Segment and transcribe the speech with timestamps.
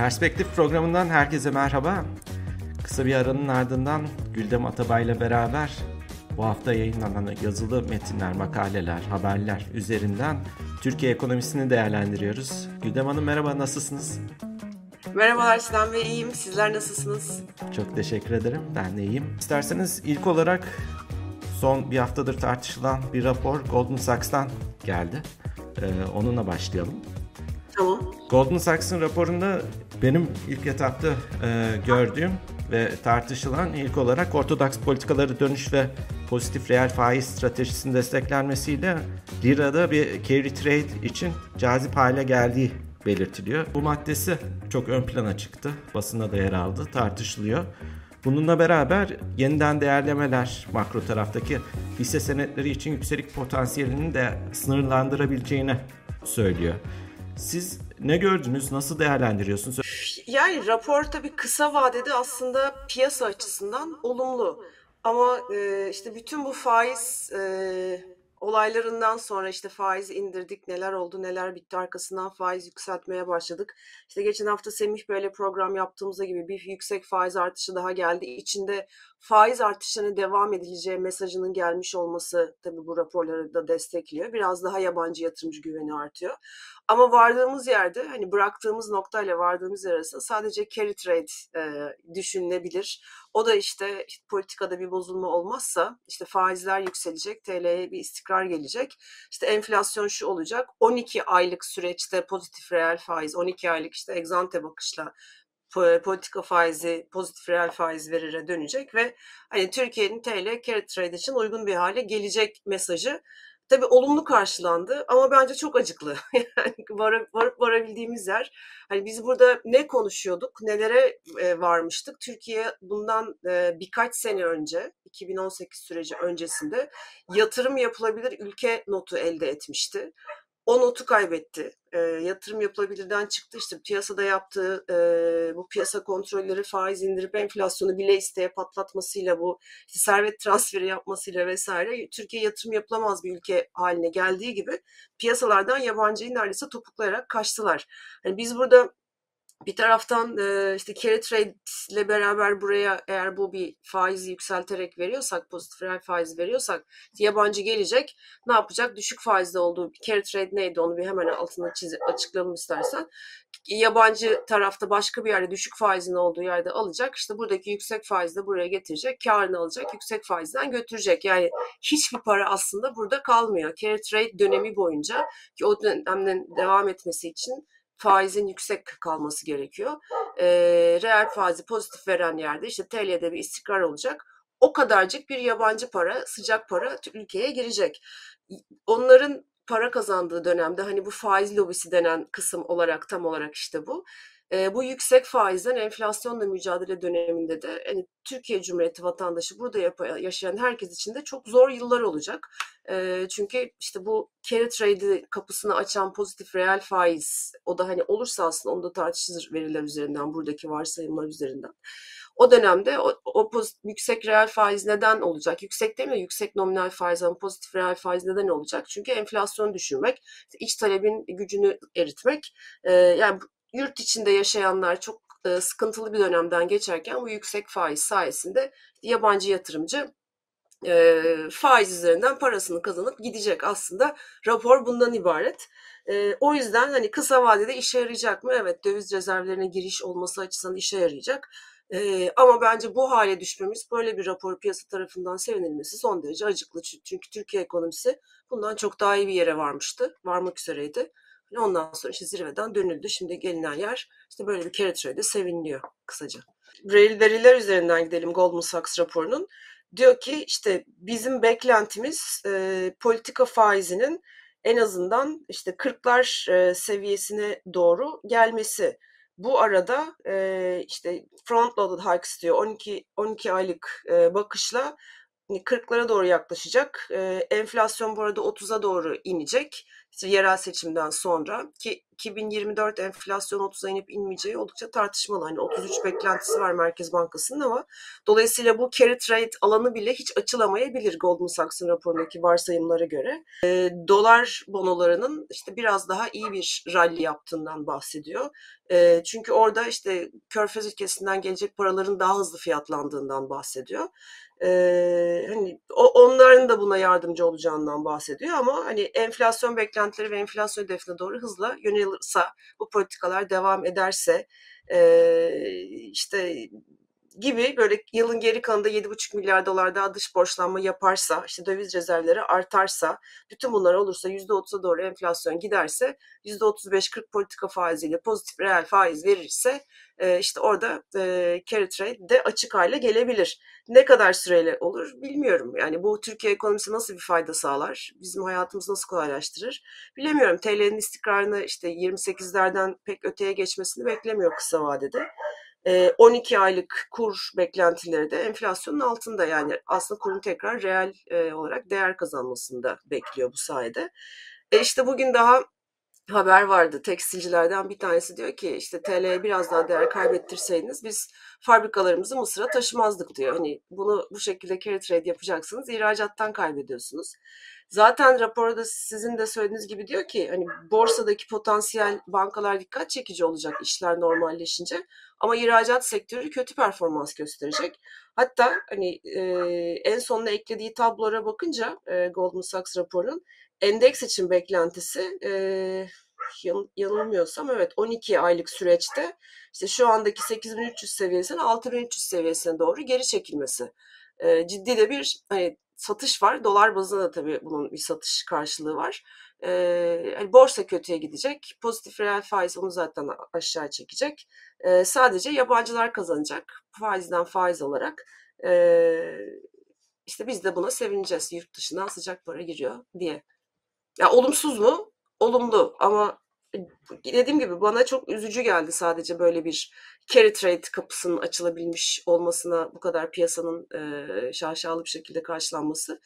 [0.00, 2.04] Perspektif programından herkese merhaba.
[2.84, 5.70] Kısa bir aranın ardından Güldem Atabay ile beraber
[6.36, 10.36] bu hafta yayınlanan yazılı metinler, makaleler, haberler üzerinden
[10.82, 12.68] Türkiye ekonomisini değerlendiriyoruz.
[12.82, 14.18] Güldem Hanım merhaba, nasılsınız?
[15.14, 16.34] Merhaba Sinan Bey, iyiyim.
[16.34, 17.40] Sizler nasılsınız?
[17.76, 19.36] Çok teşekkür ederim, ben de iyiyim.
[19.40, 20.68] İsterseniz ilk olarak
[21.60, 24.48] son bir haftadır tartışılan bir rapor Goldman Sachs'tan
[24.84, 25.22] geldi.
[25.82, 26.94] Ee, onunla başlayalım.
[27.76, 28.00] Tamam.
[28.30, 29.60] Goldman Sachs'ın raporunda
[30.02, 31.08] benim ilk etapta
[31.42, 32.30] e, gördüğüm
[32.72, 35.86] ve tartışılan ilk olarak ortodoks politikaları dönüş ve
[36.30, 38.98] pozitif reel faiz stratejisinin desteklenmesiyle
[39.44, 42.72] lirada bir carry trade için cazip hale geldiği
[43.06, 43.66] belirtiliyor.
[43.74, 44.38] Bu maddesi
[44.70, 45.70] çok ön plana çıktı.
[45.94, 47.64] Basında da yer aldı, tartışılıyor.
[48.24, 51.58] Bununla beraber yeniden değerlemeler makro taraftaki
[51.98, 55.76] hisse senetleri için yükselik potansiyelini de sınırlandırabileceğini
[56.24, 56.74] söylüyor.
[57.36, 58.72] Siz ne gördünüz?
[58.72, 59.78] Nasıl değerlendiriyorsunuz?
[60.26, 64.64] Yani rapor tabii kısa vadede aslında piyasa açısından olumlu.
[65.04, 68.04] Ama e, işte bütün bu faiz e,
[68.40, 73.74] olaylarından sonra işte faiz indirdik, neler oldu, neler bitti arkasından faiz yükseltmeye başladık.
[74.08, 78.24] İşte geçen hafta Semih böyle program yaptığımızda gibi bir yüksek faiz artışı daha geldi.
[78.24, 78.88] İçinde
[79.18, 84.32] faiz artışlarına devam edileceği mesajının gelmiş olması tabii bu raporları da destekliyor.
[84.32, 86.34] Biraz daha yabancı yatırımcı güveni artıyor.
[86.88, 91.62] Ama vardığımız yerde hani bıraktığımız noktayla vardığımız yer arasında sadece carry trade e,
[92.14, 93.02] düşünülebilir.
[93.34, 98.96] O da işte, işte politikada bir bozulma olmazsa işte faizler yükselecek, TL'ye bir istikrar gelecek.
[99.30, 100.68] İşte enflasyon şu olacak.
[100.80, 105.14] 12 aylık süreçte pozitif reel faiz, 12 aylık işte egzante bakışla
[106.04, 109.16] politika faizi pozitif reel faiz verire dönecek ve
[109.50, 113.22] hani Türkiye'nin TL carry trade için uygun bir hale gelecek mesajı
[113.70, 116.16] tabii olumlu karşılandı ama bence çok acıklı.
[116.34, 118.52] yani varıp, varıp varabildiğimiz yer.
[118.88, 122.20] Hani biz burada ne konuşuyorduk, nelere e, varmıştık?
[122.20, 126.90] Türkiye bundan e, birkaç sene önce, 2018 süreci öncesinde
[127.34, 130.12] yatırım yapılabilir ülke notu elde etmişti
[130.70, 131.72] o notu kaybetti.
[131.92, 133.58] E, yatırım yapılabilirden çıktı.
[133.58, 139.98] İşte piyasada yaptığı e, bu piyasa kontrolleri faiz indirip enflasyonu bile isteye patlatmasıyla bu işte
[139.98, 144.80] servet transferi yapmasıyla vesaire Türkiye yatırım yapılamaz bir ülke haline geldiği gibi
[145.18, 147.86] piyasalardan yabancıyı neredeyse topuklayarak kaçtılar.
[148.24, 148.90] Yani biz burada
[149.66, 150.36] bir taraftan
[150.76, 151.54] işte carry trade
[151.90, 156.86] ile beraber buraya eğer bu bir faizi yükselterek veriyorsak, pozitif reel faiz veriyorsak
[157.18, 158.16] yabancı gelecek.
[158.46, 158.96] Ne yapacak?
[158.96, 163.08] Düşük faizde olduğu carry trade neydi onu bir hemen altına çiz açıklayalım istersen.
[163.68, 167.16] Yabancı tarafta başka bir yerde düşük faizin olduğu yerde alacak.
[167.16, 169.20] İşte buradaki yüksek faizde buraya getirecek.
[169.24, 169.92] Karını alacak.
[169.92, 171.24] Yüksek faizden götürecek.
[171.24, 171.50] Yani
[171.82, 173.74] hiçbir para aslında burada kalmıyor.
[173.74, 175.26] Carry trade dönemi boyunca
[175.58, 177.66] ki o dönemden devam etmesi için
[178.00, 179.92] faizin yüksek kalması gerekiyor.
[180.38, 180.46] E,
[181.02, 184.26] reel faizi pozitif veren yerde işte TL'de bir istikrar olacak.
[184.60, 188.02] O kadarcık bir yabancı para, sıcak para ülkeye girecek.
[188.86, 194.04] Onların para kazandığı dönemde hani bu faiz lobisi denen kısım olarak tam olarak işte bu.
[194.52, 199.78] Bu yüksek faizden enflasyonla mücadele döneminde de yani Türkiye Cumhuriyeti vatandaşı burada
[200.18, 202.48] yaşayan herkes için de çok zor yıllar olacak.
[203.30, 208.74] Çünkü işte bu carry trade kapısını açan pozitif reel faiz o da hani olursa aslında
[208.74, 211.72] onu da tartışılır veriler üzerinden buradaki varsayımlar üzerinden.
[212.36, 215.62] O dönemde o, o pozitif, yüksek reel faiz neden olacak?
[215.62, 216.20] Yüksek değil mi?
[216.20, 218.88] Yüksek nominal faiz ama pozitif reel faiz neden olacak?
[218.88, 220.22] Çünkü enflasyon düşürmek,
[220.60, 222.54] iç talebin gücünü eritmek.
[222.84, 223.40] E, yani
[223.72, 228.72] yurt içinde yaşayanlar çok e, sıkıntılı bir dönemden geçerken bu yüksek faiz sayesinde
[229.02, 230.14] yabancı yatırımcı
[230.86, 234.16] e, faiz üzerinden parasını kazanıp gidecek aslında
[234.46, 235.68] rapor bundan ibaret.
[236.06, 238.52] E, o yüzden hani kısa vadede işe yarayacak mı?
[238.60, 241.50] Evet döviz rezervlerine giriş olması açısından işe yarayacak.
[241.90, 246.82] E, ama bence bu hale düşmemiz böyle bir rapor piyasa tarafından sevinilmesi son derece acıklı.
[246.82, 248.20] Çünkü Türkiye ekonomisi
[248.50, 251.12] bundan çok daha iyi bir yere varmıştı, varmak üzereydi.
[251.58, 253.08] Ondan sonra işte zirveden dönüldü.
[253.08, 256.40] Şimdi gelinen yer işte böyle bir trade'e seviniliyor kısaca.
[256.84, 259.48] Veriler üzerinden gidelim Goldman Sachs raporunun.
[259.96, 264.22] Diyor ki işte bizim beklentimiz e, politika faizinin
[264.64, 268.98] en azından işte 40'lar e, seviyesine doğru gelmesi.
[269.38, 274.96] Bu arada e, işte front loaded hikes diyor 12 12 aylık e, bakışla
[275.58, 277.08] 40'lara doğru yaklaşacak.
[277.10, 283.90] E, enflasyon bu arada 30'a doğru inecek işte yerel seçimden sonra ki 2024 enflasyon 30'a
[283.90, 285.44] inip inmeyeceği oldukça tartışmalı.
[285.44, 287.84] Hani 33 beklentisi var Merkez Bankası'nın ama
[288.26, 293.44] dolayısıyla bu carry trade alanı bile hiç açılamayabilir Goldman Sachs'ın raporundaki varsayımlara göre.
[293.64, 298.50] E, dolar bonolarının işte biraz daha iyi bir rally yaptığından bahsediyor.
[298.92, 304.08] E, çünkü orada işte Körfez ülkesinden gelecek paraların daha hızlı fiyatlandığından bahsediyor.
[304.62, 310.84] Ee, hani o, onların da buna yardımcı olacağından bahsediyor ama hani enflasyon beklentileri ve enflasyon
[310.84, 312.40] hedefine doğru hızla yönelirse
[312.80, 314.46] bu politikalar devam ederse
[314.88, 315.00] e,
[316.12, 316.68] işte
[317.38, 322.42] gibi böyle yılın geri kalanında 7,5 milyar dolar daha dış borçlanma yaparsa, işte döviz rezervleri
[322.42, 323.18] artarsa,
[323.50, 329.80] bütün bunlar olursa %30'a doğru enflasyon giderse, %35-40 politika faiziyle pozitif reel faiz verirse
[330.18, 333.60] e, işte orada e, carry trade de açık hale gelebilir.
[333.88, 335.76] Ne kadar süreyle olur bilmiyorum.
[335.76, 338.12] Yani bu Türkiye ekonomisi nasıl bir fayda sağlar?
[338.14, 339.82] Bizim hayatımızı nasıl kolaylaştırır?
[340.16, 340.58] Bilemiyorum.
[340.58, 345.26] TL'nin istikrarını işte 28'lerden pek öteye geçmesini beklemiyor kısa vadede.
[346.18, 351.14] 12 aylık kur beklentileri de enflasyonun altında yani aslında kurun tekrar reel
[351.54, 354.10] olarak değer kazanmasını da bekliyor bu sayede.
[354.72, 355.64] E işte bugün daha
[356.30, 361.28] haber vardı tekstilcilerden bir tanesi diyor ki işte TL'ye biraz daha değer kaybettirseydiniz biz
[361.60, 363.56] fabrikalarımızı Mısır'a taşımazdık diyor.
[363.56, 367.34] Hani bunu bu şekilde carry trade yapacaksınız ihracattan kaybediyorsunuz.
[367.90, 373.74] Zaten raporda sizin de söylediğiniz gibi diyor ki hani borsadaki potansiyel bankalar dikkat çekici olacak
[373.82, 375.06] işler normalleşince
[375.40, 378.00] ama ihracat sektörü kötü performans gösterecek.
[378.36, 379.40] Hatta hani e,
[380.04, 383.44] en sonuna eklediği tablolara bakınca e, Goldman Sachs raporunun
[383.80, 385.50] endeks için beklentisi e,
[386.96, 389.36] yanılmıyorsam evet 12 aylık süreçte
[389.72, 393.92] işte şu andaki 8300 seviyesinden 6300 seviyesine doğru geri çekilmesi.
[394.38, 396.64] E, ciddi de bir hani satış var.
[396.64, 399.24] Dolar bazında da tabii bunun bir satış karşılığı var.
[399.60, 399.70] E,
[400.36, 401.78] yani borsa kötüye gidecek.
[401.80, 404.48] Pozitif reel faiz onu zaten aşağı çekecek.
[404.80, 406.84] E, sadece yabancılar kazanacak.
[407.00, 408.26] Faizden faiz olarak.
[408.66, 408.70] E,
[410.26, 411.52] işte biz de buna sevineceğiz.
[411.52, 413.42] Yurt dışından sıcak para giriyor diye.
[414.18, 415.12] Ya olumsuz mu?
[415.40, 416.38] Olumlu ama
[417.24, 419.92] dediğim gibi bana çok üzücü geldi sadece böyle bir
[420.26, 426.20] carry trade kapısının açılabilmiş olmasına bu kadar piyasanın e, şaşalı bir şekilde karşılanması.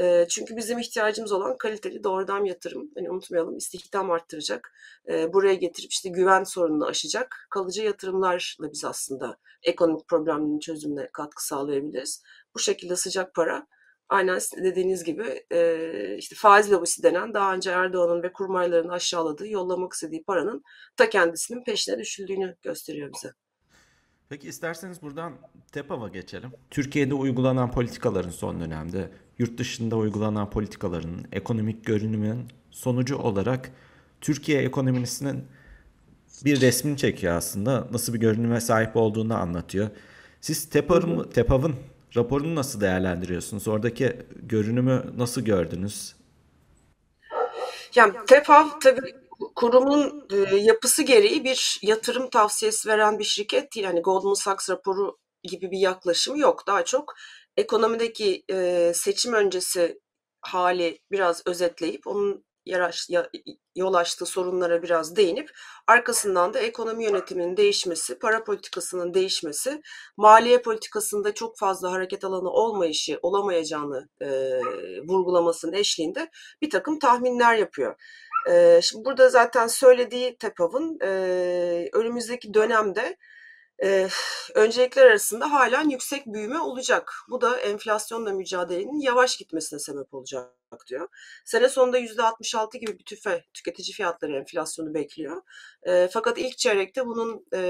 [0.00, 2.90] E, çünkü bizim ihtiyacımız olan kaliteli doğrudan yatırım.
[2.94, 4.72] Hani unutmayalım istihdam arttıracak.
[5.08, 7.46] E, buraya getirip işte güven sorununu aşacak.
[7.50, 12.22] Kalıcı yatırımlarla biz aslında ekonomik problemlerin çözümüne katkı sağlayabiliriz.
[12.54, 13.66] Bu şekilde sıcak para
[14.08, 19.92] aynen dediğiniz gibi e, işte faiz lobisi denen daha önce Erdoğan'ın ve kurmayların aşağıladığı, yollamak
[19.92, 20.62] istediği paranın
[20.96, 23.32] ta kendisinin peşine düşüldüğünü gösteriyor bize.
[24.28, 25.32] Peki isterseniz buradan
[25.72, 26.50] TEPAV'a geçelim.
[26.70, 33.70] Türkiye'de uygulanan politikaların son dönemde yurt dışında uygulanan politikaların ekonomik görünümün sonucu olarak
[34.20, 35.44] Türkiye ekonomisinin
[36.44, 37.88] bir resmini çekiyor aslında.
[37.92, 39.90] Nasıl bir görünüme sahip olduğunu anlatıyor.
[40.40, 41.76] Siz TEPAV'ın
[42.16, 43.68] raporunu nasıl değerlendiriyorsunuz?
[43.68, 46.16] Oradaki görünümü nasıl gördünüz?
[47.94, 49.14] Yani TEPAV tabii
[49.56, 53.86] kurumun e, yapısı gereği bir yatırım tavsiyesi veren bir şirket değil.
[53.86, 56.66] Yani Goldman Sachs raporu gibi bir yaklaşımı yok.
[56.66, 57.14] Daha çok
[57.56, 60.00] ekonomideki e, seçim öncesi
[60.40, 62.44] hali biraz özetleyip onun
[63.76, 65.50] yol açtığı sorunlara biraz değinip
[65.86, 69.82] arkasından da ekonomi yönetiminin değişmesi, para politikasının değişmesi,
[70.16, 74.28] maliye politikasında çok fazla hareket alanı olmayışı, olamayacağını e,
[75.08, 76.30] vurgulamasının eşliğinde
[76.62, 77.94] bir takım tahminler yapıyor.
[78.50, 81.08] E, şimdi burada zaten söylediği TEPAV'ın e,
[81.92, 83.16] önümüzdeki dönemde
[83.84, 84.08] e,
[84.54, 87.12] öncelikler arasında halen yüksek büyüme olacak.
[87.30, 90.50] Bu da enflasyonla mücadelenin yavaş gitmesine sebep olacak
[90.88, 91.08] diyor.
[91.44, 95.42] Sene sonunda %66 gibi bir tüfe tüketici fiyatları enflasyonu bekliyor.
[95.82, 97.60] E, fakat ilk çeyrekte bunun e,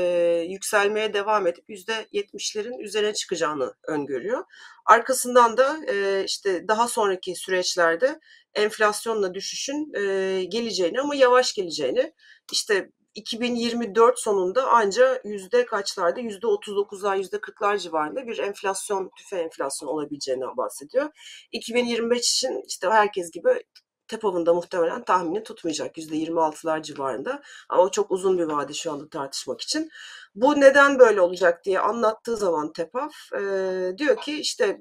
[0.48, 4.44] yükselmeye devam edip %70'lerin üzerine çıkacağını öngörüyor.
[4.86, 8.20] Arkasından da e, işte daha sonraki süreçlerde
[8.54, 12.12] enflasyonla düşüşün e, geleceğini ama yavaş geleceğini
[12.52, 19.88] işte 2024 sonunda anca yüzde kaçlarda yüzde 39'lar yüzde 40'lar civarında bir enflasyon tüfe enflasyon
[19.88, 21.10] olabileceğinden bahsediyor.
[21.52, 23.62] 2025 için işte herkes gibi
[24.08, 29.08] TEPAV'ın muhtemelen tahmini tutmayacak yüzde 26'lar civarında ama o çok uzun bir vade şu anda
[29.08, 29.88] tartışmak için.
[30.34, 33.40] Bu neden böyle olacak diye anlattığı zaman TEPAV e,
[33.98, 34.80] diyor ki işte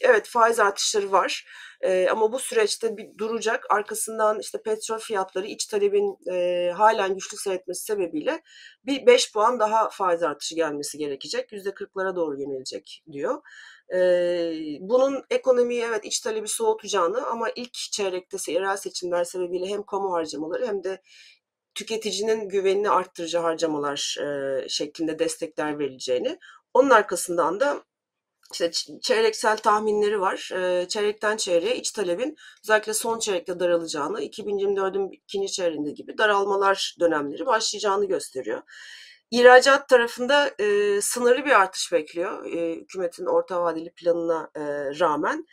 [0.00, 1.46] evet faiz artışları var.
[1.80, 3.66] E, ama bu süreçte bir duracak.
[3.70, 8.42] Arkasından işte petrol fiyatları iç talebin e, halen güçlü seyretmesi sebebiyle
[8.86, 11.52] bir 5 puan daha faiz artışı gelmesi gerekecek.
[11.52, 13.42] %40'lara doğru yönelecek diyor.
[13.94, 13.98] E,
[14.80, 20.66] bunun ekonomiyi evet iç talebi soğutacağını ama ilk çeyrekte yerel seçimler sebebiyle hem kamu harcamaları
[20.66, 21.02] hem de
[21.74, 26.38] tüketicinin güvenini arttırıcı harcamalar e, şeklinde destekler verileceğini,
[26.74, 27.82] onun arkasından da
[28.52, 28.70] işte
[29.02, 30.36] çeyreksel tahminleri var.
[30.88, 38.04] Çeyrekten çeyreğe iç talebin özellikle son çeyrekte daralacağını, 2024'ün ikinci çeyreğinde gibi daralmalar dönemleri başlayacağını
[38.04, 38.62] gösteriyor.
[39.30, 44.60] İhracat tarafında e, sınırlı bir artış bekliyor e, hükümetin orta vadeli planına e,
[45.00, 45.46] rağmen.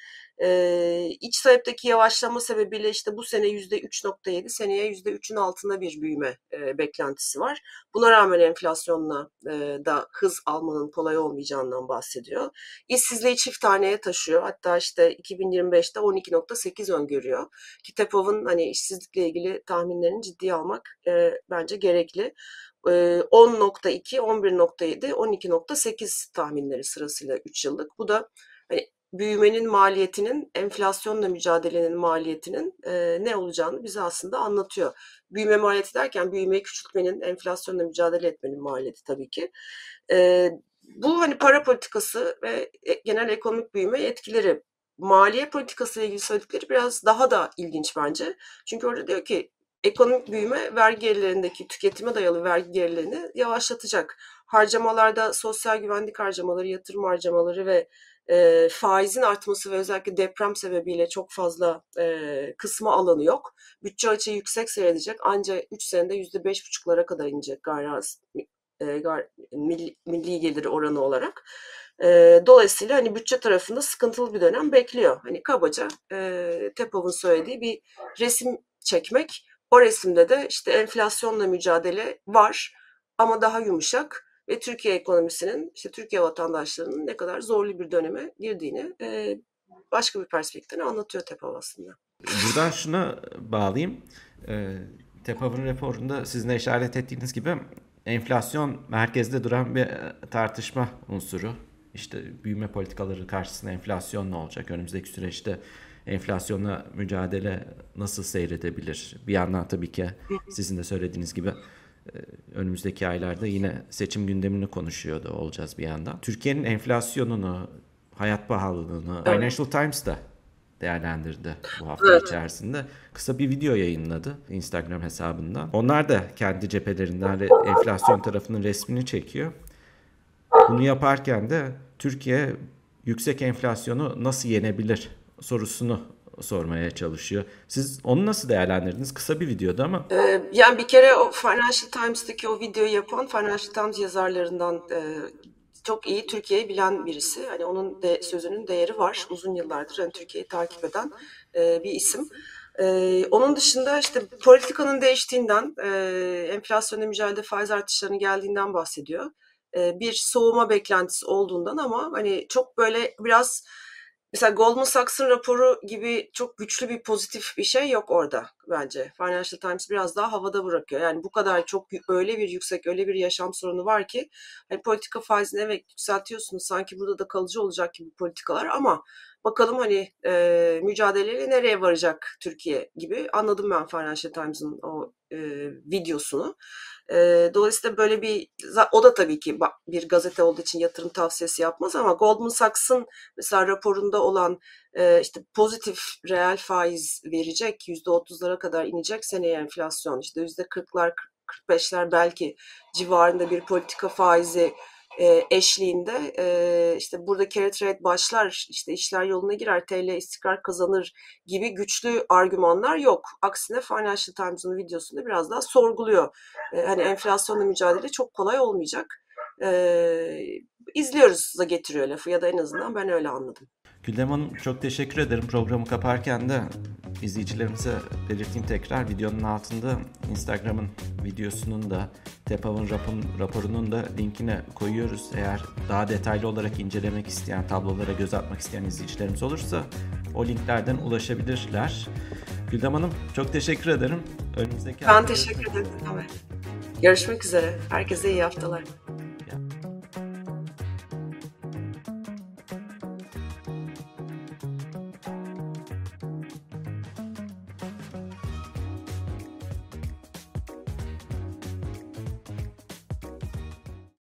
[0.44, 6.78] E, iç talepteki yavaşlama sebebiyle işte bu sene %3.7, seneye %3'ün altında bir büyüme e,
[6.78, 7.62] beklentisi var.
[7.94, 9.52] Buna rağmen enflasyonla e,
[9.86, 12.50] da hız almanın kolay olmayacağından bahsediyor.
[12.88, 14.42] İşsizliği çift taneye taşıyor.
[14.42, 17.48] Hatta işte 2025'te 12.8 öngörüyor.
[17.84, 22.34] Ki Tepov'un hani işsizlikle ilgili tahminlerini ciddiye almak e, bence gerekli.
[22.86, 27.98] 10.2, 11.7, 12.8 tahminleri sırasıyla 3 yıllık.
[27.98, 28.30] Bu da
[29.14, 34.98] büyümenin maliyetinin, enflasyonla mücadelenin maliyetinin e, ne olacağını bize aslında anlatıyor.
[35.32, 39.52] Büyüme maliyeti derken büyümeyi küçültmenin, enflasyonla mücadele etmenin maliyeti tabii ki.
[40.12, 40.50] E,
[40.96, 44.64] bu hani para politikası ve e, genel ekonomik büyüme etkileri.
[44.98, 48.38] Maliye politikası ile ilgili söyledikleri biraz daha da ilginç bence.
[48.66, 49.52] Çünkü orada diyor ki
[49.84, 54.18] ekonomik büyüme vergi gelirlerindeki tüketime dayalı vergi gelirlerini yavaşlatacak.
[54.46, 57.88] Harcamalarda sosyal güvenlik harcamaları, yatırım harcamaları ve
[58.30, 63.56] e, faizin artması ve özellikle deprem sebebiyle çok fazla e, kısma alanı yok.
[63.84, 67.88] Bütçe açığı yüksek seyredecek ancak 3 senede %5,5'lara kadar inecek gayri
[68.80, 71.44] e, gar, milli, milli gelir oranı olarak.
[72.04, 72.08] E,
[72.46, 75.20] dolayısıyla hani bütçe tarafında sıkıntılı bir dönem bekliyor.
[75.24, 77.82] Hani kabaca e, Tepov'un söylediği bir
[78.20, 79.46] resim çekmek.
[79.72, 82.76] O resimde de işte enflasyonla mücadele var
[83.18, 88.94] ama daha yumuşak ve Türkiye ekonomisinin, işte Türkiye vatandaşlarının ne kadar zorlu bir döneme girdiğini
[89.02, 89.38] e,
[89.92, 91.90] başka bir perspektiften anlatıyor TEPAV aslında.
[92.20, 94.02] Buradan şuna bağlayayım.
[94.48, 94.78] E,
[95.24, 97.56] TEPAV'ın raporunda sizin de işaret ettiğiniz gibi
[98.06, 101.54] enflasyon merkezde duran bir e, tartışma unsuru.
[101.94, 104.72] İşte büyüme politikaları karşısında enflasyon ne olacak?
[104.72, 105.60] Önümüzdeki süreçte
[106.08, 109.18] enflasyonla mücadele nasıl seyredebilir?
[109.28, 110.10] Bir yandan tabii ki
[110.50, 111.54] sizin de söylediğiniz gibi
[112.56, 116.22] önümüzdeki aylarda yine seçim gündemini konuşuyordu olacağız bir yandan.
[116.22, 117.70] Türkiye'nin enflasyonunu,
[118.16, 119.38] hayat pahalılığını evet.
[119.38, 120.20] Financial Times da
[120.82, 122.24] değerlendirdi bu hafta evet.
[122.28, 122.86] içerisinde.
[123.14, 125.70] Kısa bir video yayınladı Instagram hesabından.
[125.74, 129.52] Onlar da kendi cephelerinden enflasyon tarafının resmini çekiyor.
[130.70, 132.56] Bunu yaparken de Türkiye
[133.06, 135.10] yüksek enflasyonu nasıl yenebilir
[135.42, 136.02] sorusunu
[136.42, 137.44] sormaya çalışıyor.
[137.68, 139.14] Siz onu nasıl değerlendirdiniz?
[139.14, 140.06] Kısa bir videodu ama.
[140.12, 145.00] Ee, yani bir kere o Financial Times'taki o videoyu yapan Financial Times yazarlarından e,
[145.84, 147.48] çok iyi Türkiye'yi bilen birisi.
[147.48, 149.28] Hani onun de, sözünün değeri var.
[149.30, 151.12] Uzun yıllardır yani Türkiye'yi takip eden
[151.56, 152.30] e, bir isim.
[152.80, 155.90] Ee, onun dışında işte politikanın değiştiğinden, e,
[156.52, 159.32] enflasyonla mücadele faiz artışlarının geldiğinden bahsediyor.
[159.78, 163.64] E, bir soğuma beklentisi olduğundan ama hani çok böyle biraz
[164.34, 169.12] Mesela Goldman Sachs'ın raporu gibi çok güçlü bir pozitif bir şey yok orada bence.
[169.18, 171.02] Financial Times biraz daha havada bırakıyor.
[171.02, 174.30] Yani bu kadar çok öyle bir yüksek, öyle bir yaşam sorunu var ki
[174.70, 179.04] hani politika faizini evet yükseltiyorsunuz sanki burada da kalıcı olacak gibi politikalar ama
[179.44, 185.38] bakalım hani e, mücadeleyle nereye varacak Türkiye gibi anladım ben Financial Times'ın o e,
[185.86, 186.56] videosunu.
[187.12, 187.16] E,
[187.54, 188.48] dolayısıyla böyle bir
[188.92, 193.06] o da tabii ki bir gazete olduğu için yatırım tavsiyesi yapmaz ama Goldman Sachs'ın
[193.38, 194.60] mesela raporunda olan
[195.22, 196.00] işte pozitif
[196.30, 201.14] reel faiz verecek yüzde otuzlara kadar inecek seneye enflasyon işte yüzde kırklar
[201.70, 202.56] 45'ler belki
[202.96, 204.74] civarında bir politika faizi
[205.20, 211.14] e, eşliğinde e, işte burada carry trade başlar, işte işler yoluna girer, TL istikrar kazanır
[211.46, 213.26] gibi güçlü argümanlar yok.
[213.42, 216.36] Aksine Financial Times'ın videosunda biraz daha sorguluyor.
[216.74, 219.27] E, hani enflasyonla mücadele çok kolay olmayacak.
[219.64, 219.72] E,
[220.96, 223.68] izliyoruz da getiriyor lafı ya da en azından ben öyle anladım.
[224.04, 225.48] Güldem Hanım çok teşekkür ederim.
[225.48, 226.62] Programı kaparken de
[227.22, 227.94] izleyicilerimize
[228.30, 230.00] belirteyim tekrar videonun altında
[230.32, 230.88] Instagram'ın
[231.24, 232.10] videosunun da
[232.46, 232.90] TEPAV'ın
[233.40, 235.30] raporunun da linkine koyuyoruz.
[235.36, 239.84] Eğer daha detaylı olarak incelemek isteyen, tablolara göz atmak isteyen izleyicilerimiz olursa
[240.36, 242.08] o linklerden ulaşabilirler.
[242.72, 244.20] Güldem Hanım çok teşekkür ederim.
[244.58, 245.88] Önümüzdeki Ben teşekkür ederim.
[247.02, 247.80] Görüşmek üzere.
[247.90, 248.84] Herkese iyi haftalar.